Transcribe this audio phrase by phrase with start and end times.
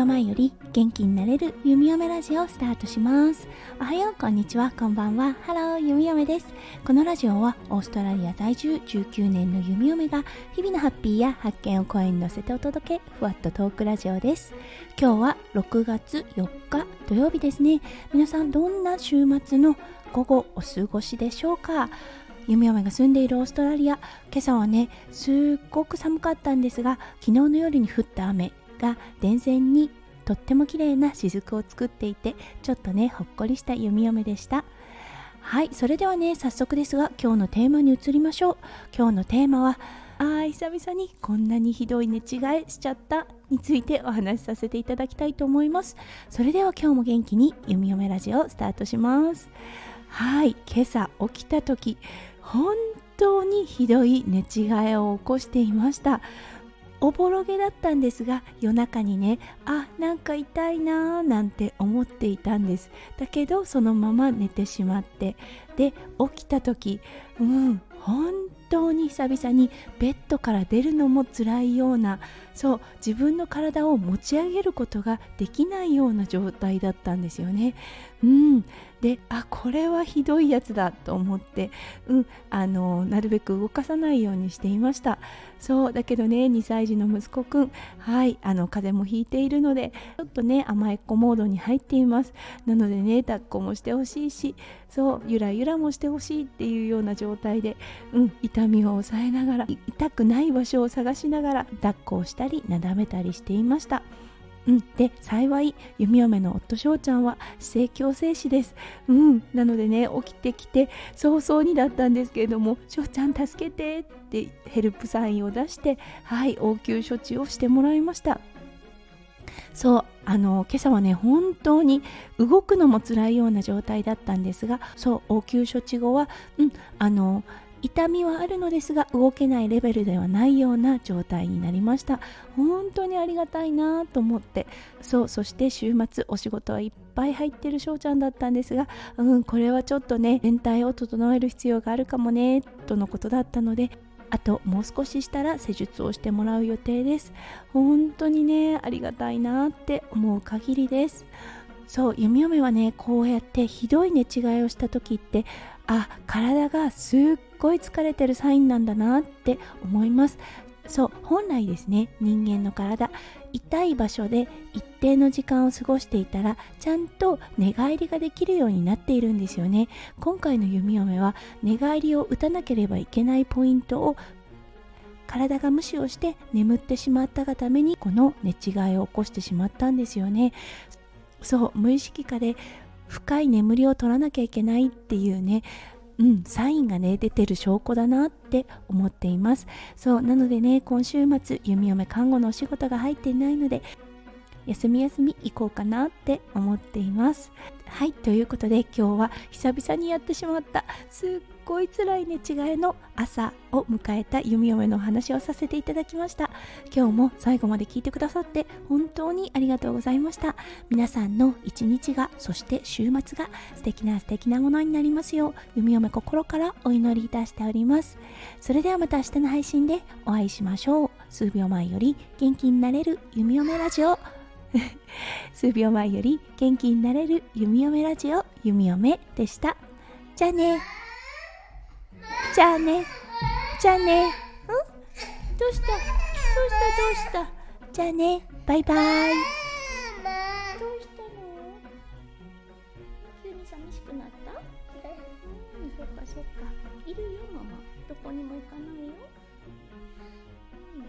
[0.00, 3.46] 秒前より元気になれる弓嫁ラジオをスタートします。
[3.78, 4.72] おはようこんにちは。
[4.78, 5.34] こんばんは。
[5.42, 6.46] ハロー弓嫁です。
[6.86, 10.24] このラジオはオーストラリア在住19年の弓嫁が
[10.54, 14.54] 日々のハッピーや発見を声に乗せてお届けふわっとトークラジオです。
[14.98, 17.82] 今日は6月4日土曜日ですね。
[18.14, 19.76] 皆さんどんな週末の
[20.14, 21.90] 午後お過ごしでしょうか？
[22.48, 23.98] 弓嫁が住んでいるオーストラリア。
[24.32, 29.90] 今朝はねすっごく寒かったんですが昨日の夜に降った雨が電線に
[30.30, 34.64] とっても綺麗な雫を作っていてちょっとねほっこりした弓嫁でした。
[35.40, 38.56] はいそれではね早速ですが今日のテーマに移りましょう。
[38.96, 39.78] 今日のテーマは
[40.18, 42.22] あー久々にこんなにひどい寝違い
[42.68, 45.96] しちゃったについてお話しさせていただきたいと思います。
[46.28, 49.50] それでは今日も元気に弓嫁ラジオスタートします。
[50.06, 51.98] はい今朝起きた時
[52.40, 52.76] 本
[53.16, 56.20] 当にひどい寝違いを起こしていました。
[57.00, 62.90] おぼろげだったんですが夜中にねあなんか痛いなーなんて思っていたんです。
[63.18, 65.36] だけどそのまま寝てしまって。
[65.76, 67.00] で起きた時
[67.40, 68.32] うん本
[68.70, 72.20] 当に久々にベッドから出るのも辛いような
[72.54, 77.74] そう自分の体を持ち上げることができないような状態だったんですよね。
[78.22, 78.64] うん、
[79.00, 81.70] であこれはひどいやつだと思って、
[82.06, 85.18] うん、あのなるべく動かさないようにしていました。
[85.58, 92.34] そうだけどね2歳児の息子くんはいあの風邪もひいているのでちょっとね甘えっ子モードに入っています。
[92.66, 94.54] なのでね抱っこもしてほしいし
[94.90, 97.76] そうゆらゆらもしてほしいっていうような状態で、
[98.12, 104.02] うん、痛みを抑えながら痛くない場所を探しながら抱っこをしたりなだめたりしていました。
[104.66, 108.74] うん、で幸い弓嫁の夫翔ちゃんは姿勢矯正士です、
[109.08, 118.38] うん、なのでね起きてきて早々にだったんですけれども「翔ちゃん助けて」ってヘルプサインを出してはい応急処置をしてもらいました。
[119.72, 120.04] そう。
[120.26, 122.02] あの今朝はね本当に
[122.38, 126.28] 動くのも辛いような状態だったんですがそう応急処置後は、
[126.58, 127.42] うん、あの
[127.82, 132.20] 痛みはあるのですが動けないレベルではないような状態になりました。
[132.56, 134.66] 本当にありがたいなと思って。
[135.00, 143.90] そうそして週末お仕事はいっぱい入ってる翔ちゃんだったんですがうんこれはちょっとね全体を整える必要があるかもねとのことだったので
[144.30, 147.32] あともう少ししたら施術をしてもらう予定です。
[147.72, 151.26] 本当にねありがたいなって思う限りです。
[151.86, 155.44] そう弓嫁はねこうやってひどい寝違いをした時って
[155.88, 160.38] あ体がすっごい疲れてるサインなんだなって思います。
[160.86, 163.10] そう本来ですね人間の体
[163.52, 169.88] 痛い場所で一定の時間を過ごしていたらちゃんと寝返りができるようになっているんですよね。
[170.18, 174.16] 今回の弓嫁は寝返りを打たなければいけないポイントを
[175.28, 180.52] 体が無視をして眠ってしまったがためにこの寝違いを起こしてしまったんですよね。
[181.40, 182.56] そう無意識化で
[183.06, 185.62] 深い眠りを取らなきゃいけないっていうね
[186.20, 189.66] うん、サインがね出てる証拠だなって思っています。
[189.96, 193.82] そうなのでね今週末弓嫁看護のお仕事が入っていないので
[194.66, 197.52] 休み休み行こうかなって思っています。
[197.86, 201.30] はいということで今日は久々にやってしまったすっ
[201.64, 206.50] ごい辛い寝違いの朝を迎えた弓嫁のお話をさせていただきました。
[206.94, 210.54] 今日も最後まで聞いてくださって本当にありがとうございました。
[210.88, 218.18] 皆さんの一日がそして週末が素敵な素敵なものになりますよう弓嫁心からお祈りいたしております。
[218.60, 221.10] それではまた明日の配信でお会いしましょう。
[221.28, 224.39] 数秒前より元気になれる弓嫁ラジオ。
[225.52, 229.76] 数秒前より元気になれる弓嫁ラジオ弓嫁でした。
[230.36, 230.80] じゃあね。
[232.54, 233.04] じゃあね。
[233.80, 234.28] じゃあね。
[234.28, 234.30] ん？
[234.30, 235.86] どうした？
[235.88, 235.98] どう
[237.14, 237.38] した？
[237.42, 237.48] どうし
[237.88, 237.92] た？
[237.92, 238.46] じゃあね。
[238.66, 239.34] バイバイ。
[240.78, 241.28] どうしたの？
[243.42, 244.52] 急に寂しくなった？
[244.52, 246.48] うんそっかそっか。
[247.06, 247.70] いるよママ。
[248.08, 249.12] どこにも行かないよ、
[250.96, 251.04] うん。